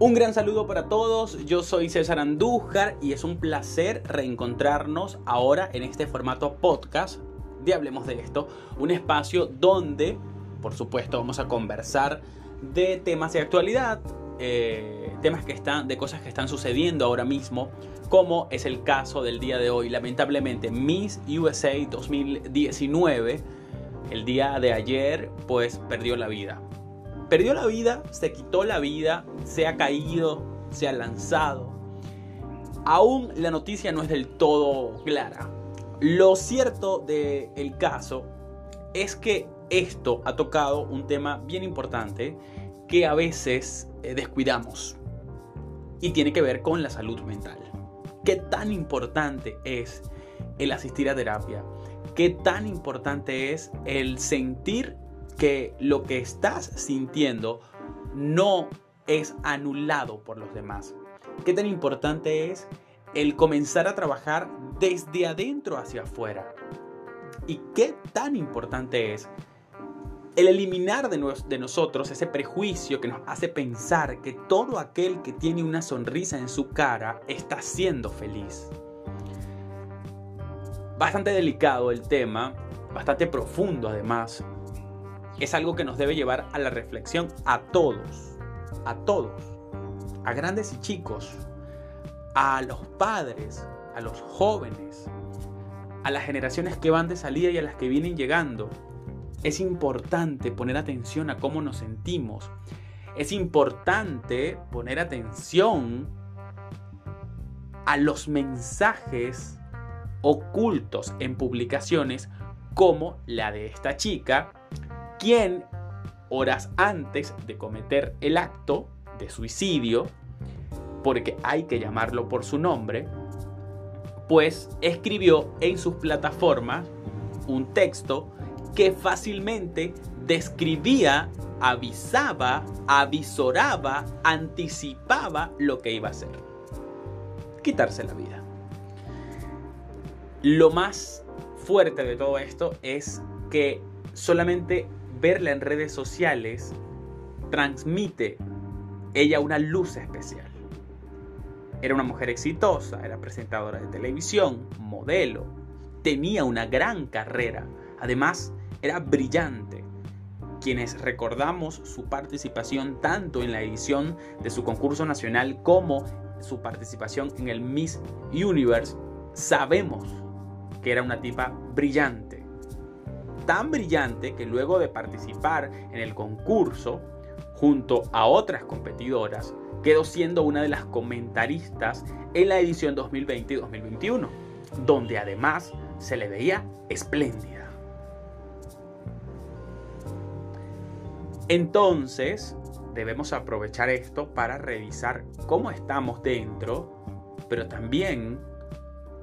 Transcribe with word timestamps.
Un 0.00 0.14
gran 0.14 0.32
saludo 0.32 0.68
para 0.68 0.88
todos, 0.88 1.44
yo 1.44 1.64
soy 1.64 1.88
César 1.88 2.20
Andújar 2.20 2.96
y 3.02 3.14
es 3.14 3.24
un 3.24 3.38
placer 3.38 4.04
reencontrarnos 4.06 5.18
ahora 5.26 5.68
en 5.72 5.82
este 5.82 6.06
formato 6.06 6.54
podcast 6.54 7.18
de 7.64 7.74
Hablemos 7.74 8.06
de 8.06 8.20
esto, 8.20 8.46
un 8.78 8.92
espacio 8.92 9.46
donde, 9.46 10.16
por 10.62 10.72
supuesto, 10.72 11.18
vamos 11.18 11.40
a 11.40 11.48
conversar 11.48 12.20
de 12.62 12.98
temas 12.98 13.32
de 13.32 13.40
actualidad, 13.40 14.00
eh, 14.38 15.16
temas 15.20 15.44
que 15.44 15.52
están, 15.52 15.88
de 15.88 15.98
cosas 15.98 16.20
que 16.22 16.28
están 16.28 16.46
sucediendo 16.46 17.04
ahora 17.04 17.24
mismo, 17.24 17.68
como 18.08 18.46
es 18.52 18.66
el 18.66 18.84
caso 18.84 19.24
del 19.24 19.40
día 19.40 19.58
de 19.58 19.70
hoy, 19.70 19.88
lamentablemente 19.88 20.70
Miss 20.70 21.18
USA 21.26 21.74
2019, 21.90 23.42
el 24.12 24.24
día 24.24 24.60
de 24.60 24.72
ayer, 24.72 25.28
pues 25.48 25.80
perdió 25.88 26.14
la 26.14 26.28
vida 26.28 26.62
perdió 27.28 27.54
la 27.54 27.66
vida, 27.66 28.02
se 28.10 28.32
quitó 28.32 28.64
la 28.64 28.78
vida, 28.78 29.24
se 29.44 29.66
ha 29.66 29.76
caído, 29.76 30.42
se 30.70 30.88
ha 30.88 30.92
lanzado. 30.92 31.70
Aún 32.84 33.30
la 33.36 33.50
noticia 33.50 33.92
no 33.92 34.02
es 34.02 34.08
del 34.08 34.28
todo 34.28 35.02
clara. 35.04 35.50
Lo 36.00 36.36
cierto 36.36 36.98
del 37.00 37.76
caso 37.78 38.24
es 38.94 39.16
que 39.16 39.48
esto 39.70 40.22
ha 40.24 40.36
tocado 40.36 40.82
un 40.82 41.06
tema 41.06 41.38
bien 41.46 41.62
importante 41.62 42.36
que 42.86 43.04
a 43.04 43.14
veces 43.14 43.88
eh, 44.02 44.14
descuidamos 44.14 44.96
y 46.00 46.10
tiene 46.10 46.32
que 46.32 46.40
ver 46.40 46.62
con 46.62 46.82
la 46.82 46.88
salud 46.88 47.20
mental. 47.22 47.58
¿Qué 48.24 48.36
tan 48.36 48.72
importante 48.72 49.58
es 49.64 50.02
el 50.58 50.72
asistir 50.72 51.10
a 51.10 51.14
terapia? 51.14 51.64
¿Qué 52.14 52.30
tan 52.30 52.66
importante 52.66 53.52
es 53.52 53.70
el 53.84 54.18
sentir 54.18 54.96
que 55.38 55.74
lo 55.78 56.02
que 56.02 56.18
estás 56.18 56.66
sintiendo 56.66 57.60
no 58.14 58.68
es 59.06 59.34
anulado 59.44 60.18
por 60.18 60.36
los 60.36 60.52
demás. 60.52 60.94
¿Qué 61.44 61.54
tan 61.54 61.66
importante 61.66 62.50
es 62.50 62.66
el 63.14 63.36
comenzar 63.36 63.86
a 63.86 63.94
trabajar 63.94 64.50
desde 64.80 65.26
adentro 65.26 65.78
hacia 65.78 66.02
afuera? 66.02 66.54
¿Y 67.46 67.60
qué 67.74 67.94
tan 68.12 68.36
importante 68.36 69.14
es 69.14 69.28
el 70.36 70.48
eliminar 70.48 71.08
de, 71.08 71.34
de, 71.48 71.58
nosotros 71.58 72.10
ese 72.10 72.26
prejuicio 72.26 73.00
que 73.00 73.08
nos 73.08 73.22
hace 73.26 73.48
pensar 73.48 74.20
que 74.20 74.34
todo 74.48 74.78
aquel 74.78 75.22
que 75.22 75.32
tiene 75.32 75.62
una 75.62 75.82
sonrisa 75.82 76.38
en 76.38 76.48
su 76.48 76.70
cara 76.70 77.20
está 77.28 77.62
siendo 77.62 78.10
feliz? 78.10 78.68
Bastante 80.98 81.30
delicado 81.30 81.92
el 81.92 82.02
tema, 82.02 82.54
bastante 82.92 83.28
profundo 83.28 83.88
además, 83.88 84.44
es 85.40 85.54
algo 85.54 85.76
que 85.76 85.84
nos 85.84 85.98
debe 85.98 86.14
llevar 86.14 86.48
a 86.52 86.58
la 86.58 86.70
reflexión 86.70 87.28
a 87.44 87.60
todos, 87.60 88.36
a 88.84 88.94
todos, 89.04 89.40
a 90.24 90.32
grandes 90.32 90.72
y 90.72 90.80
chicos, 90.80 91.30
a 92.34 92.62
los 92.62 92.78
padres, 92.98 93.66
a 93.94 94.00
los 94.00 94.20
jóvenes, 94.20 95.06
a 96.04 96.10
las 96.10 96.24
generaciones 96.24 96.76
que 96.76 96.90
van 96.90 97.08
de 97.08 97.16
salida 97.16 97.50
y 97.50 97.58
a 97.58 97.62
las 97.62 97.76
que 97.76 97.88
vienen 97.88 98.16
llegando. 98.16 98.68
Es 99.42 99.60
importante 99.60 100.50
poner 100.50 100.76
atención 100.76 101.30
a 101.30 101.36
cómo 101.36 101.62
nos 101.62 101.76
sentimos. 101.78 102.50
Es 103.16 103.32
importante 103.32 104.58
poner 104.70 104.98
atención 104.98 106.08
a 107.86 107.96
los 107.96 108.28
mensajes 108.28 109.58
ocultos 110.22 111.14
en 111.20 111.36
publicaciones 111.36 112.28
como 112.74 113.18
la 113.26 113.50
de 113.50 113.66
esta 113.66 113.96
chica 113.96 114.52
quien 115.18 115.64
horas 116.30 116.70
antes 116.76 117.34
de 117.46 117.56
cometer 117.56 118.14
el 118.20 118.36
acto 118.36 118.88
de 119.18 119.30
suicidio, 119.30 120.06
porque 121.02 121.36
hay 121.42 121.64
que 121.64 121.78
llamarlo 121.78 122.28
por 122.28 122.44
su 122.44 122.58
nombre, 122.58 123.08
pues 124.28 124.68
escribió 124.80 125.54
en 125.60 125.78
sus 125.78 125.94
plataformas 125.94 126.86
un 127.46 127.72
texto 127.72 128.28
que 128.74 128.92
fácilmente 128.92 129.94
describía, 130.26 131.30
avisaba, 131.60 132.64
avisoraba, 132.86 134.04
anticipaba 134.22 135.50
lo 135.58 135.78
que 135.78 135.92
iba 135.92 136.08
a 136.08 136.10
hacer. 136.10 136.28
Quitarse 137.62 138.04
la 138.04 138.14
vida. 138.14 138.42
Lo 140.42 140.70
más 140.70 141.24
fuerte 141.56 142.04
de 142.04 142.16
todo 142.16 142.38
esto 142.38 142.74
es 142.82 143.22
que 143.50 143.82
solamente 144.12 144.86
verla 145.20 145.50
en 145.50 145.60
redes 145.60 145.92
sociales 145.92 146.72
transmite 147.50 148.38
ella 149.14 149.40
una 149.40 149.58
luz 149.58 149.96
especial. 149.96 150.46
Era 151.80 151.94
una 151.94 152.02
mujer 152.02 152.28
exitosa, 152.28 153.04
era 153.04 153.18
presentadora 153.20 153.80
de 153.80 153.86
televisión, 153.86 154.66
modelo, 154.78 155.44
tenía 156.02 156.44
una 156.44 156.66
gran 156.66 157.06
carrera, 157.06 157.66
además 158.00 158.52
era 158.82 158.98
brillante. 158.98 159.84
Quienes 160.60 161.00
recordamos 161.00 161.80
su 161.84 162.04
participación 162.06 163.00
tanto 163.00 163.42
en 163.42 163.52
la 163.52 163.62
edición 163.62 164.16
de 164.42 164.50
su 164.50 164.64
concurso 164.64 165.06
nacional 165.06 165.62
como 165.62 166.04
su 166.40 166.60
participación 166.60 167.32
en 167.38 167.48
el 167.48 167.60
Miss 167.60 168.00
Universe, 168.32 168.96
sabemos 169.34 170.08
que 170.82 170.90
era 170.92 171.02
una 171.02 171.20
tipa 171.20 171.52
brillante 171.74 172.37
tan 173.48 173.70
brillante 173.70 174.34
que 174.34 174.44
luego 174.44 174.78
de 174.78 174.88
participar 174.88 175.70
en 175.90 176.00
el 176.00 176.14
concurso, 176.14 177.00
junto 177.54 178.02
a 178.12 178.26
otras 178.26 178.62
competidoras, 178.64 179.54
quedó 179.82 180.04
siendo 180.04 180.42
una 180.42 180.60
de 180.60 180.68
las 180.68 180.84
comentaristas 180.84 182.04
en 182.34 182.50
la 182.50 182.60
edición 182.60 182.94
2020 182.94 183.54
y 183.54 183.56
2021, 183.56 184.28
donde 184.84 185.16
además 185.16 185.72
se 185.96 186.18
le 186.18 186.28
veía 186.28 186.62
espléndida. 186.90 187.70
Entonces, 191.48 192.54
debemos 192.92 193.32
aprovechar 193.32 193.88
esto 193.88 194.28
para 194.34 194.58
revisar 194.58 195.24
cómo 195.46 195.70
estamos 195.70 196.22
dentro, 196.22 197.34
pero 197.48 197.66
también, 197.66 198.38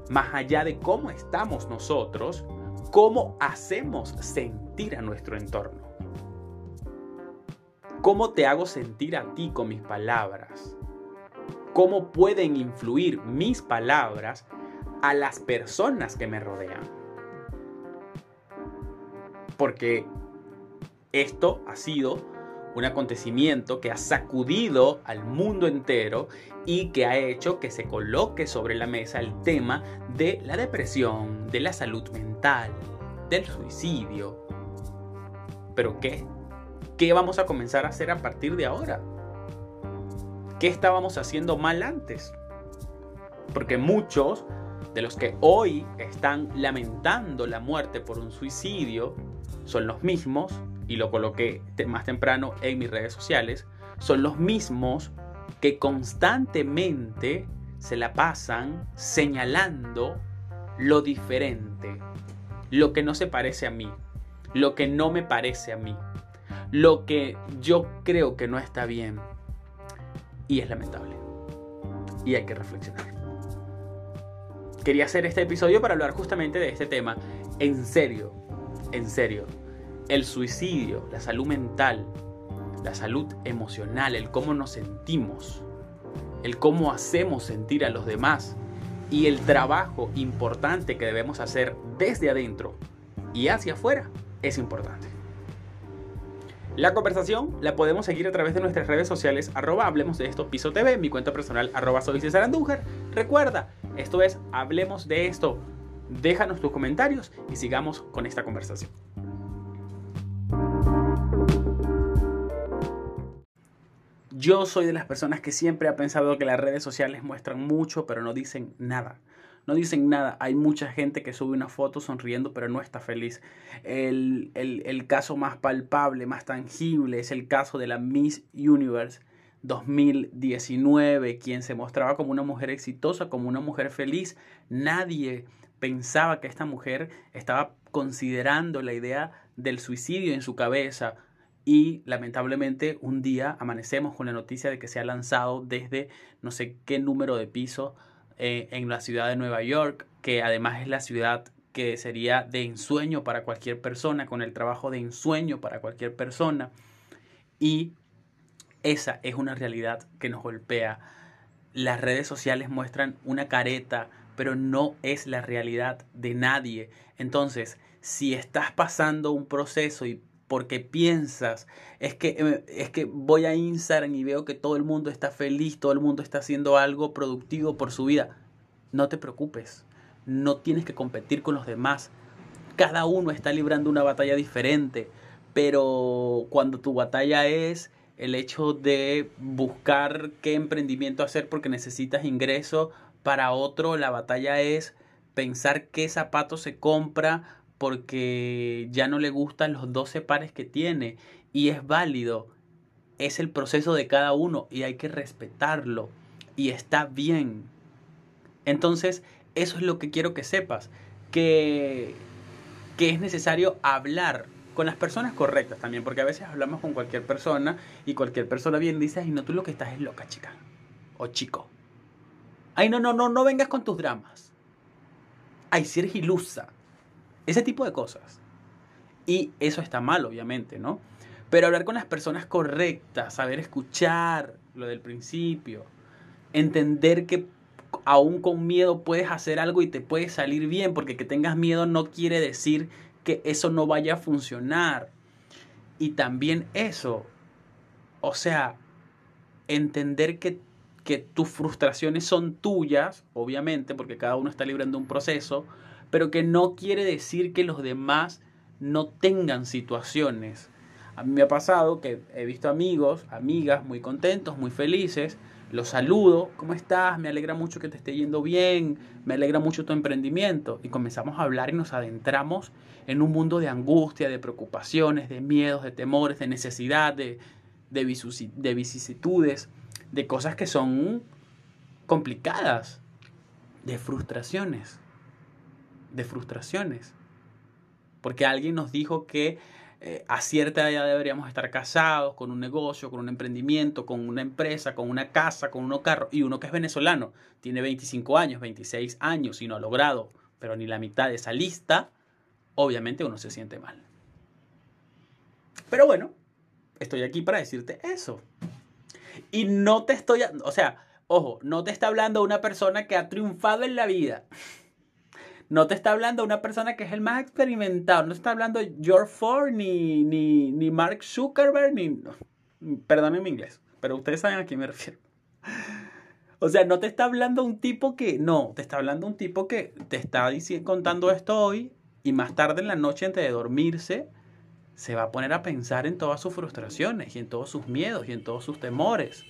más 0.10 0.34
allá 0.34 0.64
de 0.64 0.80
cómo 0.80 1.12
estamos 1.12 1.70
nosotros, 1.70 2.44
cómo 2.92 3.38
hacemos 3.40 4.10
sentir 4.20 4.96
a 4.96 5.02
nuestro 5.02 5.38
entorno. 5.38 5.82
¿Cómo 8.02 8.32
te 8.32 8.46
hago 8.46 8.66
sentir 8.66 9.18
a 9.18 9.34
ti 9.34 9.52
con 9.52 9.70
mis 9.70 9.82
palabras? 9.82 10.78
¿Cómo 11.74 12.12
pueden 12.12 12.56
influir 12.56 13.22
mis 13.22 13.62
palabras 13.62 14.46
a 15.02 15.14
las 15.14 15.40
personas 15.40 16.16
que 16.16 16.28
me 16.28 16.40
rodean? 16.40 16.82
Porque 19.58 20.06
esto 21.12 21.62
ha 21.68 21.76
sido 21.76 22.35
un 22.76 22.86
acontecimiento 22.86 23.80
que 23.80 23.90
ha 23.90 23.98
sacudido 23.98 25.00
al 25.06 25.24
mundo 25.24 25.66
entero 25.66 26.28
y 26.66 26.90
que 26.90 27.06
ha 27.06 27.18
hecho 27.18 27.60
que 27.60 27.72
se 27.72 27.86
coloque 27.86 28.48
sobre 28.48 28.76
la 28.76 28.86
mesa 28.86 29.20
el 29.20 29.42
tema 29.42 29.84
de 30.16 30.42
la 30.44 30.58
depresión, 30.58 31.48
de 31.48 31.62
la 31.62 31.74
salud 31.74 32.10
mental, 32.10 32.72
del 33.30 33.46
suicidio. 33.46 34.46
¿Pero 35.74 36.00
qué? 36.00 36.26
¿Qué 36.98 37.14
vamos 37.14 37.40
a 37.40 37.46
comenzar 37.46 37.86
a 37.86 37.90
hacer 37.90 38.12
a 38.12 38.18
partir 38.18 38.56
de 38.56 38.66
ahora? 38.66 39.02
¿Qué 40.60 40.68
estábamos 40.68 41.18
haciendo 41.18 41.58
mal 41.58 41.82
antes? 41.82 42.34
Porque 43.54 43.78
muchos 43.78 44.46
de 44.94 45.02
los 45.02 45.16
que 45.16 45.38
hoy 45.42 45.86
están 45.98 46.50
lamentando 46.56 47.48
la 47.48 47.60
muerte 47.60 48.00
por 48.00 48.20
un 48.20 48.32
suicidio 48.32 49.16
son 49.66 49.88
los 49.88 50.04
mismos 50.04 50.54
y 50.88 50.96
lo 50.98 51.12
coloqué 51.12 51.62
más 51.88 52.04
temprano 52.04 52.54
en 52.62 52.80
mis 52.80 52.90
redes 52.90 53.14
sociales, 53.14 53.66
son 54.00 54.24
los 54.24 54.38
mismos 54.38 55.12
que 55.62 55.80
constantemente 55.80 57.48
se 57.80 57.96
la 57.96 58.14
pasan 58.14 58.88
señalando 58.96 60.20
lo 60.78 61.02
diferente, 61.02 62.00
lo 62.72 62.94
que 62.94 63.04
no 63.04 63.16
se 63.16 63.28
parece 63.28 63.68
a 63.68 63.72
mí, 63.72 63.92
lo 64.54 64.76
que 64.76 64.88
no 64.88 65.12
me 65.12 65.24
parece 65.24 65.72
a 65.72 65.78
mí, 65.78 65.96
lo 66.72 67.06
que 67.06 67.38
yo 67.62 67.88
creo 68.04 68.36
que 68.36 68.48
no 68.48 68.58
está 68.58 68.86
bien. 68.86 69.20
Y 70.48 70.60
es 70.60 70.70
lamentable. 70.70 71.16
Y 72.24 72.36
hay 72.36 72.46
que 72.46 72.54
reflexionar. 72.54 73.14
Quería 74.84 75.06
hacer 75.06 75.26
este 75.26 75.42
episodio 75.42 75.82
para 75.82 75.94
hablar 75.94 76.12
justamente 76.12 76.60
de 76.60 76.70
este 76.70 76.86
tema. 76.86 77.16
En 77.58 77.86
serio, 77.86 78.32
en 78.92 79.10
serio 79.10 79.48
el 80.10 80.26
suicidio, 80.26 81.08
la 81.12 81.20
salud 81.20 81.46
mental, 81.46 82.06
la 82.84 82.94
salud 82.94 83.34
emocional, 83.44 84.16
el 84.16 84.30
cómo 84.30 84.54
nos 84.54 84.72
sentimos, 84.72 85.64
el 86.44 86.58
cómo 86.58 86.92
hacemos 86.92 87.44
sentir 87.44 87.84
a 87.86 87.90
los 87.90 88.06
demás 88.06 88.56
y 89.10 89.28
el 89.28 89.40
trabajo 89.40 90.12
importante 90.16 90.98
que 90.98 91.06
debemos 91.06 91.40
hacer 91.40 91.76
desde 91.98 92.30
adentro 92.30 92.76
y 93.34 93.48
hacia 93.48 93.74
afuera 93.74 94.10
es 94.42 94.58
importante. 94.58 95.08
La 96.76 96.94
conversación 96.94 97.56
la 97.62 97.76
podemos 97.78 98.06
seguir 98.06 98.28
a 98.28 98.32
través 98.32 98.54
de 98.54 98.60
nuestras 98.60 98.88
redes 98.88 99.08
sociales, 99.08 99.50
arroba 99.54 99.88
Hablemos 99.88 100.18
de 100.18 100.26
esto, 100.26 100.50
Piso 100.50 100.74
TV, 100.74 100.98
mi 100.98 101.10
cuenta 101.10 101.32
personal, 101.32 101.72
arroba 101.74 102.02
soy 102.02 102.20
César 102.20 102.44
Andújar. 102.44 102.84
Recuerda, 103.14 103.70
esto 103.96 104.22
es 104.22 104.38
Hablemos 104.52 105.08
de 105.08 105.28
esto. 105.28 105.58
Déjanos 106.22 106.60
tus 106.60 106.72
comentarios 106.72 107.32
y 107.50 107.56
sigamos 107.56 108.02
con 108.12 108.26
esta 108.26 108.44
conversación. 108.44 108.92
Yo 114.46 114.68
soy 114.68 114.86
de 114.86 114.94
las 114.94 115.06
personas 115.06 115.42
que 115.42 115.52
siempre 115.52 115.88
ha 115.88 115.96
pensado 115.96 116.38
que 116.38 116.46
las 116.46 116.60
redes 116.60 116.84
sociales 116.84 117.24
muestran 117.24 117.60
mucho, 117.62 118.06
pero 118.06 118.22
no 118.22 118.32
dicen 118.32 118.76
nada. 118.78 119.20
No 119.66 119.74
dicen 119.74 120.08
nada. 120.08 120.38
Hay 120.40 120.54
mucha 120.54 120.92
gente 120.92 121.24
que 121.24 121.34
sube 121.34 121.54
una 121.54 121.68
foto 121.68 122.00
sonriendo, 122.00 122.54
pero 122.54 122.70
no 122.70 122.80
está 122.80 123.00
feliz. 123.00 123.42
El, 123.84 124.52
el 124.54 125.08
caso 125.08 125.36
más 125.36 125.58
palpable, 125.58 126.28
más 126.28 126.46
tangible, 126.46 127.20
es 127.20 127.32
el 127.32 127.48
caso 127.48 127.80
de 127.80 127.88
la 127.88 127.98
Miss 127.98 128.44
Universe 128.54 129.20
2019, 129.64 131.40
quien 131.40 131.64
se 131.64 131.74
mostraba 131.74 132.16
como 132.16 132.30
una 132.30 132.44
mujer 132.44 132.70
exitosa, 132.70 133.30
como 133.30 133.50
una 133.50 133.62
mujer 133.62 133.90
feliz. 133.90 134.38
Nadie 134.70 135.46
pensaba 135.80 136.40
que 136.40 136.46
esta 136.46 136.66
mujer 136.66 137.10
estaba 137.34 137.74
considerando 137.90 138.84
la 138.84 138.94
idea 138.94 139.32
del 139.56 139.80
suicidio 139.80 140.36
en 140.36 140.44
su 140.44 140.56
cabeza 140.56 141.16
y 141.66 142.04
lamentablemente 142.06 143.00
un 143.02 143.24
día 143.24 143.58
amanecemos 143.60 144.16
con 144.16 144.28
la 144.28 144.32
noticia 144.32 144.70
de 144.70 144.78
que 144.78 144.88
se 144.88 145.00
ha 145.00 145.04
lanzado 145.04 145.64
desde 145.66 146.10
no 146.44 146.52
sé 146.52 146.78
qué 146.86 147.00
número 147.00 147.36
de 147.36 147.48
piso 147.48 147.96
eh, 148.38 148.68
en 148.72 148.88
la 148.88 149.02
ciudad 149.02 149.28
de 149.28 149.36
Nueva 149.36 149.64
York, 149.64 150.06
que 150.22 150.44
además 150.44 150.82
es 150.82 150.88
la 150.88 151.00
ciudad 151.00 151.46
que 151.74 151.98
sería 151.98 152.44
de 152.44 152.64
ensueño 152.64 153.24
para 153.24 153.44
cualquier 153.44 153.82
persona, 153.82 154.28
con 154.28 154.42
el 154.42 154.54
trabajo 154.54 154.92
de 154.92 155.00
ensueño 155.00 155.60
para 155.60 155.82
cualquier 155.82 156.16
persona. 156.16 156.70
Y 157.60 157.94
esa 158.84 159.20
es 159.24 159.36
una 159.36 159.56
realidad 159.56 160.08
que 160.20 160.30
nos 160.30 160.44
golpea. 160.44 161.00
Las 161.74 162.00
redes 162.00 162.28
sociales 162.28 162.70
muestran 162.70 163.18
una 163.26 163.48
careta, 163.48 164.10
pero 164.38 164.56
no 164.56 164.96
es 165.02 165.28
la 165.28 165.42
realidad 165.42 166.06
de 166.14 166.36
nadie. 166.36 166.90
Entonces, 167.18 167.78
si 168.02 168.36
estás 168.36 168.72
pasando 168.72 169.32
un 169.32 169.46
proceso 169.46 170.06
y 170.06 170.22
porque 170.48 170.80
piensas, 170.80 171.68
es 172.00 172.16
que, 172.16 172.36
eh, 172.40 172.66
es 172.68 172.90
que 172.90 173.06
voy 173.06 173.46
a 173.46 173.56
Instagram 173.56 174.14
y 174.16 174.24
veo 174.24 174.46
que 174.46 174.54
todo 174.54 174.76
el 174.76 174.84
mundo 174.84 175.10
está 175.10 175.32
feliz, 175.32 175.80
todo 175.80 175.92
el 175.92 176.00
mundo 176.00 176.22
está 176.22 176.40
haciendo 176.40 176.78
algo 176.78 177.14
productivo 177.14 177.78
por 177.78 177.92
su 177.92 178.06
vida. 178.06 178.38
No 178.92 179.10
te 179.10 179.18
preocupes, 179.18 179.86
no 180.26 180.58
tienes 180.58 180.86
que 180.86 180.94
competir 180.94 181.42
con 181.42 181.56
los 181.56 181.66
demás. 181.66 182.12
Cada 182.76 183.06
uno 183.06 183.32
está 183.32 183.52
librando 183.54 183.90
una 183.90 184.04
batalla 184.04 184.36
diferente, 184.36 185.10
pero 185.54 186.46
cuando 186.50 186.80
tu 186.80 186.94
batalla 186.94 187.48
es 187.48 187.92
el 188.18 188.36
hecho 188.36 188.74
de 188.74 189.32
buscar 189.40 190.32
qué 190.42 190.54
emprendimiento 190.54 191.24
hacer 191.24 191.50
porque 191.50 191.70
necesitas 191.70 192.24
ingreso, 192.24 192.92
para 193.24 193.52
otro 193.52 193.98
la 193.98 194.12
batalla 194.12 194.62
es 194.62 194.94
pensar 195.34 195.88
qué 195.88 196.08
zapato 196.08 196.58
se 196.58 196.78
compra 196.78 197.64
porque 197.86 198.88
ya 198.90 199.08
no 199.08 199.20
le 199.20 199.30
gustan 199.30 199.74
los 199.74 199.94
12 199.94 200.22
pares 200.22 200.52
que 200.52 200.66
tiene 200.66 201.18
y 201.54 201.70
es 201.70 201.86
válido. 201.86 202.48
Es 203.20 203.40
el 203.40 203.52
proceso 203.52 203.94
de 203.94 204.08
cada 204.08 204.34
uno 204.34 204.68
y 204.72 204.82
hay 204.82 204.96
que 204.96 205.08
respetarlo 205.08 206.10
y 206.56 206.70
está 206.70 207.06
bien. 207.06 207.66
Entonces, 208.66 209.22
eso 209.54 209.78
es 209.78 209.84
lo 209.84 210.00
que 210.00 210.10
quiero 210.10 210.34
que 210.34 210.44
sepas, 210.44 210.90
que, 211.30 212.16
que 212.98 213.12
es 213.12 213.20
necesario 213.20 213.78
hablar 213.84 214.48
con 214.74 214.88
las 214.88 214.96
personas 214.96 215.34
correctas 215.34 215.78
también, 215.78 216.04
porque 216.04 216.22
a 216.22 216.26
veces 216.26 216.48
hablamos 216.48 216.82
con 216.82 216.94
cualquier 216.94 217.22
persona 217.22 217.78
y 218.08 218.16
cualquier 218.16 218.50
persona 218.50 218.80
bien 218.80 219.00
dice, 219.00 219.20
ay, 219.20 219.30
no, 219.30 219.44
tú 219.44 219.54
lo 219.54 219.62
que 219.62 219.70
estás 219.70 219.94
es 219.94 220.02
loca, 220.02 220.28
chica, 220.28 220.54
o 221.20 221.28
chico. 221.28 221.70
Ay, 222.74 222.90
no, 222.90 223.00
no, 223.00 223.14
no, 223.14 223.30
no 223.30 223.44
vengas 223.44 223.68
con 223.68 223.84
tus 223.84 223.96
dramas. 223.96 224.52
Ay, 225.70 225.86
si 225.86 226.00
eres. 226.00 226.14
Ese 227.46 227.62
tipo 227.62 227.86
de 227.86 227.92
cosas. 227.92 228.40
Y 229.26 229.52
eso 229.60 229.82
está 229.82 230.02
mal, 230.02 230.26
obviamente, 230.26 230.80
¿no? 230.80 231.00
Pero 231.50 231.68
hablar 231.68 231.86
con 231.86 231.96
las 231.96 232.06
personas 232.06 232.46
correctas, 232.46 233.36
saber 233.36 233.60
escuchar 233.60 234.56
lo 234.74 234.88
del 234.88 235.00
principio, 235.00 235.86
entender 236.54 237.26
que 237.26 237.48
aún 238.04 238.42
con 238.42 238.68
miedo 238.68 239.04
puedes 239.04 239.32
hacer 239.32 239.60
algo 239.60 239.82
y 239.82 239.88
te 239.88 240.02
puede 240.02 240.30
salir 240.30 240.68
bien, 240.68 240.94
porque 240.94 241.16
que 241.16 241.26
tengas 241.26 241.56
miedo 241.56 241.86
no 241.86 242.12
quiere 242.12 242.40
decir 242.40 242.90
que 243.24 243.42
eso 243.46 243.70
no 243.70 243.88
vaya 243.88 244.16
a 244.16 244.18
funcionar. 244.18 245.10
Y 245.98 246.12
también 246.12 246.66
eso, 246.74 247.26
o 248.22 248.34
sea, 248.34 248.76
entender 249.68 250.40
que, 250.40 250.60
que 251.04 251.20
tus 251.20 251.50
frustraciones 251.50 252.26
son 252.26 252.56
tuyas, 252.56 253.24
obviamente, 253.34 253.96
porque 253.96 254.18
cada 254.18 254.36
uno 254.36 254.50
está 254.50 254.66
librando 254.66 254.98
un 254.98 255.06
proceso, 255.06 255.66
pero 256.16 256.32
que 256.32 256.44
no 256.44 256.76
quiere 256.76 257.04
decir 257.04 257.52
que 257.52 257.66
los 257.66 257.84
demás 257.84 258.42
no 258.80 259.08
tengan 259.08 259.66
situaciones. 259.66 260.70
A 261.18 261.26
mí 261.26 261.34
me 261.34 261.42
ha 261.42 261.50
pasado 261.50 262.00
que 262.00 262.22
he 262.34 262.46
visto 262.46 262.70
amigos, 262.70 263.26
amigas 263.30 263.84
muy 263.84 264.00
contentos, 264.00 264.58
muy 264.58 264.72
felices, 264.72 265.38
los 265.74 265.90
saludo, 265.90 266.52
¿cómo 266.56 266.74
estás? 266.74 267.20
Me 267.20 267.28
alegra 267.28 267.54
mucho 267.54 267.82
que 267.82 267.90
te 267.90 267.98
esté 267.98 268.16
yendo 268.16 268.42
bien, 268.42 268.98
me 269.26 269.34
alegra 269.34 269.60
mucho 269.60 269.84
tu 269.84 269.92
emprendimiento. 269.92 270.80
Y 270.84 270.88
comenzamos 270.88 271.38
a 271.38 271.42
hablar 271.42 271.72
y 271.72 271.74
nos 271.74 271.92
adentramos 271.92 272.72
en 273.08 273.22
un 273.22 273.34
mundo 273.34 273.60
de 273.60 273.68
angustia, 273.68 274.30
de 274.30 274.40
preocupaciones, 274.40 275.28
de 275.28 275.42
miedos, 275.42 275.84
de 275.84 275.92
temores, 275.92 276.40
de 276.40 276.48
necesidad, 276.48 277.14
de, 277.14 277.40
de, 277.92 278.50
de 278.56 278.74
vicisitudes, 278.74 279.68
de 280.14 280.28
cosas 280.28 280.56
que 280.56 280.66
son 280.66 281.24
complicadas, 282.06 283.02
de 283.84 283.98
frustraciones 283.98 284.98
de 286.16 286.24
frustraciones. 286.24 287.14
Porque 288.22 288.46
alguien 288.46 288.76
nos 288.76 288.92
dijo 288.92 289.28
que 289.28 289.60
eh, 290.02 290.26
a 290.28 290.42
cierta 290.42 290.90
edad 290.90 291.06
deberíamos 291.06 291.48
estar 291.48 291.70
casados, 291.70 292.36
con 292.36 292.52
un 292.52 292.60
negocio, 292.60 293.10
con 293.10 293.20
un 293.20 293.30
emprendimiento, 293.30 294.06
con 294.06 294.28
una 294.28 294.42
empresa, 294.42 294.96
con 294.96 295.10
una 295.10 295.32
casa, 295.32 295.72
con 295.72 295.84
uno 295.84 296.02
carro. 296.02 296.30
Y 296.32 296.44
uno 296.44 296.60
que 296.60 296.68
es 296.68 296.74
venezolano, 296.74 297.34
tiene 297.62 297.82
25 297.82 298.38
años, 298.38 298.62
26 298.62 299.18
años 299.20 299.62
y 299.62 299.68
no 299.68 299.76
ha 299.76 299.80
logrado, 299.80 300.32
pero 300.60 300.76
ni 300.76 300.88
la 300.88 301.00
mitad 301.00 301.30
de 301.30 301.36
esa 301.36 301.54
lista, 301.54 302.10
obviamente 302.76 303.24
uno 303.24 303.38
se 303.38 303.52
siente 303.52 303.80
mal. 303.80 304.02
Pero 305.90 306.06
bueno, 306.06 306.32
estoy 307.00 307.24
aquí 307.24 307.42
para 307.42 307.60
decirte 307.60 308.00
eso. 308.04 308.42
Y 309.52 309.66
no 309.66 310.04
te 310.04 310.14
estoy, 310.14 310.42
o 310.64 310.72
sea, 310.72 311.06
ojo, 311.28 311.60
no 311.62 311.84
te 311.84 311.92
está 311.92 312.08
hablando 312.08 312.44
una 312.44 312.62
persona 312.62 313.08
que 313.08 313.16
ha 313.16 313.30
triunfado 313.30 313.84
en 313.84 313.96
la 313.96 314.06
vida. 314.06 314.44
No 315.70 315.88
te 315.88 315.96
está 315.96 316.12
hablando 316.12 316.44
una 316.44 316.62
persona 316.62 316.96
que 316.96 317.06
es 317.06 317.12
el 317.12 317.22
más 317.22 317.42
experimentado. 317.42 318.26
No 318.26 318.34
está 318.34 318.52
hablando 318.52 318.80
George 319.02 319.32
Ford, 319.34 319.72
ni, 319.72 320.24
ni, 320.24 320.72
ni 320.72 320.92
Mark 320.92 321.24
Zuckerberg, 321.24 321.94
ni... 321.94 322.22
Perdónenme 323.08 323.44
mi 323.44 323.50
inglés, 323.50 323.82
pero 324.00 324.16
ustedes 324.16 324.42
saben 324.42 324.60
a 324.60 324.66
quién 324.66 324.80
me 324.80 324.88
refiero. 324.88 325.20
O 326.60 326.70
sea, 326.70 326.86
no 326.86 327.00
te 327.00 327.08
está 327.08 327.26
hablando 327.26 327.64
un 327.64 327.80
tipo 327.80 328.16
que... 328.16 328.40
No, 328.40 328.74
te 328.76 328.82
está 328.82 328.98
hablando 328.98 329.28
un 329.28 329.38
tipo 329.38 329.68
que 329.68 329.94
te 330.08 330.18
está 330.18 330.50
contando 330.84 331.32
esto 331.32 331.60
hoy 331.60 331.92
y 332.24 332.34
más 332.34 332.56
tarde 332.56 332.82
en 332.82 332.88
la 332.88 332.96
noche 332.96 333.26
antes 333.26 333.44
de 333.44 333.52
dormirse 333.52 334.30
se 334.96 335.14
va 335.14 335.24
a 335.24 335.32
poner 335.32 335.52
a 335.54 335.62
pensar 335.62 336.08
en 336.08 336.18
todas 336.18 336.40
sus 336.40 336.54
frustraciones 336.54 337.36
y 337.36 337.40
en 337.40 337.50
todos 337.50 337.70
sus 337.70 337.88
miedos 337.88 338.28
y 338.28 338.32
en 338.32 338.44
todos 338.44 338.64
sus 338.64 338.80
temores. 338.80 339.44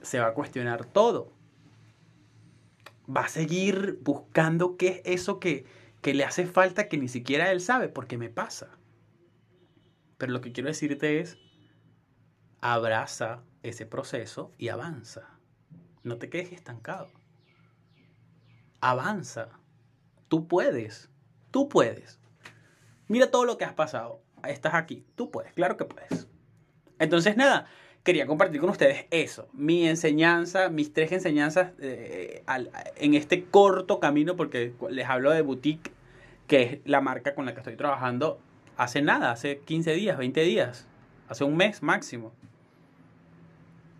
Se 0.00 0.18
va 0.18 0.28
a 0.28 0.34
cuestionar 0.34 0.86
todo 0.86 1.32
va 3.08 3.22
a 3.22 3.28
seguir 3.28 3.98
buscando 4.02 4.76
qué 4.76 4.88
es 4.88 5.20
eso 5.20 5.40
que, 5.40 5.66
que 6.02 6.14
le 6.14 6.24
hace 6.24 6.46
falta 6.46 6.88
que 6.88 6.98
ni 6.98 7.08
siquiera 7.08 7.50
él 7.50 7.60
sabe, 7.60 7.88
porque 7.88 8.18
me 8.18 8.28
pasa. 8.28 8.70
Pero 10.18 10.32
lo 10.32 10.40
que 10.40 10.52
quiero 10.52 10.68
decirte 10.68 11.20
es, 11.20 11.38
abraza 12.60 13.42
ese 13.62 13.86
proceso 13.86 14.52
y 14.58 14.68
avanza. 14.68 15.38
No 16.02 16.18
te 16.18 16.28
quedes 16.28 16.52
estancado. 16.52 17.10
Avanza. 18.80 19.48
Tú 20.28 20.46
puedes. 20.46 21.10
Tú 21.50 21.68
puedes. 21.68 22.20
Mira 23.08 23.30
todo 23.30 23.44
lo 23.44 23.58
que 23.58 23.64
has 23.64 23.72
pasado. 23.72 24.22
Estás 24.44 24.74
aquí. 24.74 25.06
Tú 25.14 25.30
puedes. 25.30 25.52
Claro 25.54 25.76
que 25.76 25.84
puedes. 25.84 26.28
Entonces, 26.98 27.36
nada 27.36 27.68
quería 28.08 28.26
compartir 28.26 28.58
con 28.62 28.70
ustedes 28.70 29.04
eso, 29.10 29.50
mi 29.52 29.86
enseñanza, 29.86 30.70
mis 30.70 30.94
tres 30.94 31.12
enseñanzas 31.12 31.72
eh, 31.78 32.42
en 32.96 33.12
este 33.12 33.44
corto 33.44 34.00
camino, 34.00 34.34
porque 34.34 34.72
les 34.88 35.06
hablo 35.06 35.30
de 35.30 35.42
Boutique, 35.42 35.92
que 36.46 36.62
es 36.62 36.78
la 36.86 37.02
marca 37.02 37.34
con 37.34 37.44
la 37.44 37.52
que 37.52 37.60
estoy 37.60 37.76
trabajando 37.76 38.40
hace 38.78 39.02
nada, 39.02 39.30
hace 39.30 39.58
15 39.58 39.92
días, 39.92 40.16
20 40.16 40.40
días, 40.40 40.88
hace 41.28 41.44
un 41.44 41.58
mes 41.58 41.82
máximo. 41.82 42.32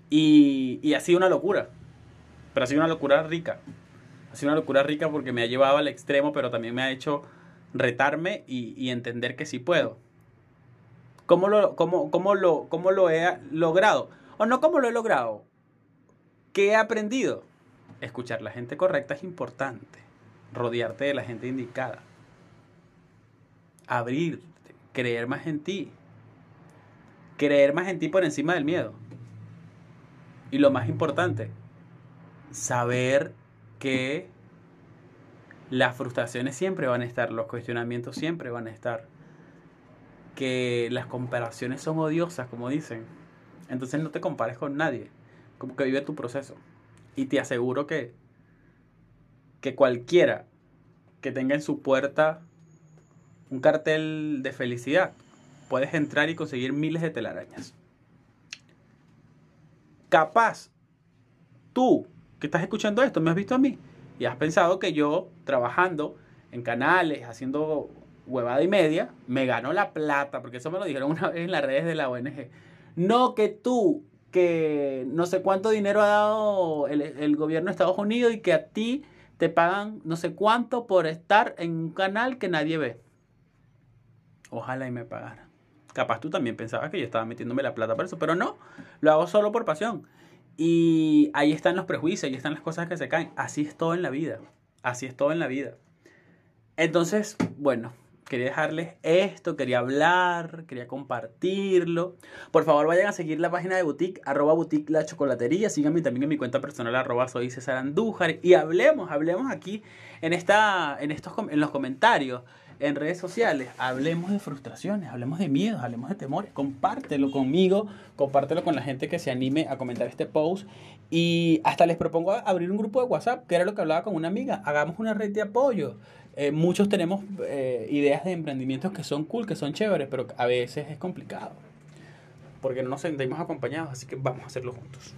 Y, 0.08 0.94
ha 0.94 1.00
sido 1.00 1.18
una 1.18 1.28
locura, 1.28 1.68
pero 2.54 2.64
ha 2.64 2.66
sido 2.66 2.80
una 2.80 2.88
locura 2.88 3.24
rica. 3.24 3.60
Ha 4.32 4.36
sido 4.36 4.52
una 4.52 4.58
locura 4.58 4.82
rica 4.84 5.10
porque 5.10 5.32
me 5.32 5.42
ha 5.42 5.46
llevado 5.46 5.76
al 5.76 5.86
extremo, 5.86 6.32
pero 6.32 6.50
también 6.50 6.74
me 6.74 6.80
ha 6.80 6.90
hecho 6.90 7.24
retarme 7.74 8.42
y, 8.46 8.72
y 8.74 8.88
entender 8.88 9.36
que 9.36 9.44
sí 9.44 9.58
puedo. 9.58 9.98
¿Cómo 11.28 11.48
lo, 11.48 11.76
cómo, 11.76 12.10
cómo 12.10 12.34
lo, 12.34 12.70
cómo 12.70 12.90
lo 12.90 13.10
he 13.10 13.38
logrado? 13.50 14.08
O 14.38 14.46
no 14.46 14.62
cómo 14.62 14.80
lo 14.80 14.88
he 14.88 14.92
logrado. 14.92 15.44
¿Qué 16.54 16.68
he 16.68 16.74
aprendido? 16.74 17.44
Escuchar 18.00 18.40
la 18.40 18.50
gente 18.50 18.78
correcta 18.78 19.12
es 19.12 19.22
importante. 19.22 19.98
Rodearte 20.54 21.04
de 21.04 21.12
la 21.12 21.24
gente 21.24 21.46
indicada. 21.46 21.98
Abrirte, 23.86 24.74
creer 24.94 25.26
más 25.26 25.46
en 25.46 25.60
ti. 25.60 25.92
Creer 27.36 27.74
más 27.74 27.88
en 27.88 27.98
ti 27.98 28.08
por 28.08 28.24
encima 28.24 28.54
del 28.54 28.64
miedo. 28.64 28.94
Y 30.50 30.56
lo 30.56 30.70
más 30.70 30.88
importante, 30.88 31.50
saber 32.52 33.34
que 33.78 34.30
las 35.68 35.94
frustraciones 35.94 36.56
siempre 36.56 36.86
van 36.86 37.02
a 37.02 37.04
estar, 37.04 37.32
los 37.32 37.48
cuestionamientos 37.48 38.16
siempre 38.16 38.48
van 38.48 38.66
a 38.66 38.70
estar, 38.70 39.04
que 40.38 40.86
las 40.92 41.06
comparaciones 41.06 41.80
son 41.80 41.98
odiosas, 41.98 42.46
como 42.46 42.68
dicen. 42.68 43.04
Entonces 43.68 44.00
no 44.00 44.10
te 44.10 44.20
compares 44.20 44.56
con 44.56 44.76
nadie, 44.76 45.10
como 45.58 45.74
que 45.74 45.82
vive 45.82 46.00
tu 46.00 46.14
proceso. 46.14 46.54
Y 47.16 47.26
te 47.26 47.40
aseguro 47.40 47.88
que, 47.88 48.14
que 49.60 49.74
cualquiera 49.74 50.46
que 51.22 51.32
tenga 51.32 51.56
en 51.56 51.60
su 51.60 51.82
puerta 51.82 52.40
un 53.50 53.58
cartel 53.58 54.38
de 54.44 54.52
felicidad, 54.52 55.10
puedes 55.68 55.92
entrar 55.92 56.30
y 56.30 56.36
conseguir 56.36 56.72
miles 56.72 57.02
de 57.02 57.10
telarañas. 57.10 57.74
Capaz, 60.08 60.70
tú 61.72 62.06
que 62.38 62.46
estás 62.46 62.62
escuchando 62.62 63.02
esto, 63.02 63.20
me 63.20 63.30
has 63.30 63.36
visto 63.36 63.56
a 63.56 63.58
mí 63.58 63.76
y 64.20 64.26
has 64.26 64.36
pensado 64.36 64.78
que 64.78 64.92
yo 64.92 65.32
trabajando 65.42 66.16
en 66.52 66.62
canales, 66.62 67.24
haciendo 67.24 67.90
huevada 68.28 68.62
y 68.62 68.68
media, 68.68 69.10
me 69.26 69.46
ganó 69.46 69.72
la 69.72 69.92
plata, 69.92 70.40
porque 70.40 70.58
eso 70.58 70.70
me 70.70 70.78
lo 70.78 70.84
dijeron 70.84 71.10
una 71.10 71.30
vez 71.30 71.44
en 71.44 71.50
las 71.50 71.64
redes 71.64 71.84
de 71.84 71.94
la 71.94 72.08
ONG. 72.08 72.50
No 72.96 73.34
que 73.34 73.48
tú, 73.48 74.04
que 74.30 75.04
no 75.08 75.26
sé 75.26 75.42
cuánto 75.42 75.70
dinero 75.70 76.02
ha 76.02 76.08
dado 76.08 76.88
el, 76.88 77.02
el 77.02 77.36
gobierno 77.36 77.66
de 77.66 77.72
Estados 77.72 77.98
Unidos 77.98 78.32
y 78.32 78.40
que 78.40 78.52
a 78.52 78.66
ti 78.68 79.04
te 79.38 79.48
pagan 79.48 80.00
no 80.04 80.16
sé 80.16 80.34
cuánto 80.34 80.86
por 80.86 81.06
estar 81.06 81.54
en 81.58 81.76
un 81.76 81.90
canal 81.90 82.38
que 82.38 82.48
nadie 82.48 82.76
ve. 82.76 83.00
Ojalá 84.50 84.86
y 84.86 84.90
me 84.90 85.04
pagara. 85.04 85.48
Capaz 85.92 86.20
tú 86.20 86.30
también 86.30 86.56
pensabas 86.56 86.90
que 86.90 86.98
yo 86.98 87.04
estaba 87.04 87.24
metiéndome 87.24 87.62
la 87.62 87.74
plata 87.74 87.96
por 87.96 88.04
eso, 88.04 88.18
pero 88.18 88.34
no, 88.34 88.56
lo 89.00 89.12
hago 89.12 89.26
solo 89.26 89.52
por 89.52 89.64
pasión. 89.64 90.06
Y 90.56 91.30
ahí 91.34 91.52
están 91.52 91.76
los 91.76 91.84
prejuicios, 91.84 92.24
ahí 92.24 92.34
están 92.34 92.52
las 92.52 92.62
cosas 92.62 92.88
que 92.88 92.96
se 92.96 93.08
caen. 93.08 93.30
Así 93.36 93.62
es 93.62 93.76
todo 93.76 93.94
en 93.94 94.02
la 94.02 94.10
vida. 94.10 94.40
Así 94.82 95.06
es 95.06 95.16
todo 95.16 95.32
en 95.32 95.38
la 95.38 95.46
vida. 95.46 95.76
Entonces, 96.76 97.36
bueno, 97.56 97.92
quería 98.28 98.46
dejarles 98.46 98.94
esto, 99.02 99.56
quería 99.56 99.78
hablar, 99.78 100.64
quería 100.66 100.86
compartirlo. 100.86 102.16
Por 102.50 102.64
favor, 102.64 102.86
vayan 102.86 103.06
a 103.06 103.12
seguir 103.12 103.40
la 103.40 103.50
página 103.50 103.76
de 103.76 103.82
Boutique, 103.82 104.20
arroba 104.24 104.52
Boutique 104.52 104.90
La 104.90 105.04
Chocolatería. 105.04 105.70
Síganme 105.70 106.02
también 106.02 106.24
en 106.24 106.28
mi 106.28 106.36
cuenta 106.36 106.60
personal, 106.60 106.94
arroba 106.94 107.28
soy 107.28 107.50
César 107.50 107.76
Andújar. 107.76 108.38
Y 108.42 108.54
hablemos, 108.54 109.10
hablemos 109.10 109.50
aquí 109.50 109.82
en, 110.20 110.32
esta, 110.32 110.96
en, 111.00 111.10
estos, 111.10 111.32
en 111.50 111.60
los 111.60 111.70
comentarios 111.70 112.42
en 112.80 112.94
redes 112.94 113.18
sociales, 113.18 113.68
hablemos 113.76 114.30
de 114.30 114.38
frustraciones, 114.38 115.10
hablemos 115.10 115.38
de 115.38 115.48
miedos, 115.48 115.82
hablemos 115.82 116.08
de 116.08 116.14
temores, 116.14 116.50
compártelo 116.52 117.30
conmigo, 117.30 117.88
compártelo 118.16 118.62
con 118.62 118.76
la 118.76 118.82
gente 118.82 119.08
que 119.08 119.18
se 119.18 119.30
anime 119.30 119.66
a 119.68 119.78
comentar 119.78 120.06
este 120.06 120.26
post 120.26 120.66
y 121.10 121.60
hasta 121.64 121.86
les 121.86 121.96
propongo 121.96 122.32
abrir 122.32 122.70
un 122.70 122.76
grupo 122.76 123.00
de 123.00 123.08
WhatsApp, 123.08 123.46
que 123.46 123.56
era 123.56 123.64
lo 123.64 123.74
que 123.74 123.80
hablaba 123.80 124.04
con 124.04 124.14
una 124.14 124.28
amiga, 124.28 124.62
hagamos 124.64 124.98
una 124.98 125.14
red 125.14 125.32
de 125.32 125.42
apoyo. 125.42 125.96
Eh, 126.36 126.52
muchos 126.52 126.88
tenemos 126.88 127.24
eh, 127.46 127.88
ideas 127.90 128.24
de 128.24 128.30
emprendimientos 128.32 128.92
que 128.92 129.02
son 129.02 129.24
cool, 129.24 129.46
que 129.46 129.56
son 129.56 129.72
chéveres, 129.72 130.06
pero 130.08 130.28
a 130.36 130.46
veces 130.46 130.86
es 130.88 130.98
complicado, 130.98 131.52
porque 132.60 132.82
no 132.84 132.90
nos 132.90 133.00
sentimos 133.00 133.40
acompañados, 133.40 133.90
así 133.90 134.06
que 134.06 134.14
vamos 134.14 134.44
a 134.44 134.46
hacerlo 134.46 134.72
juntos. 134.72 135.14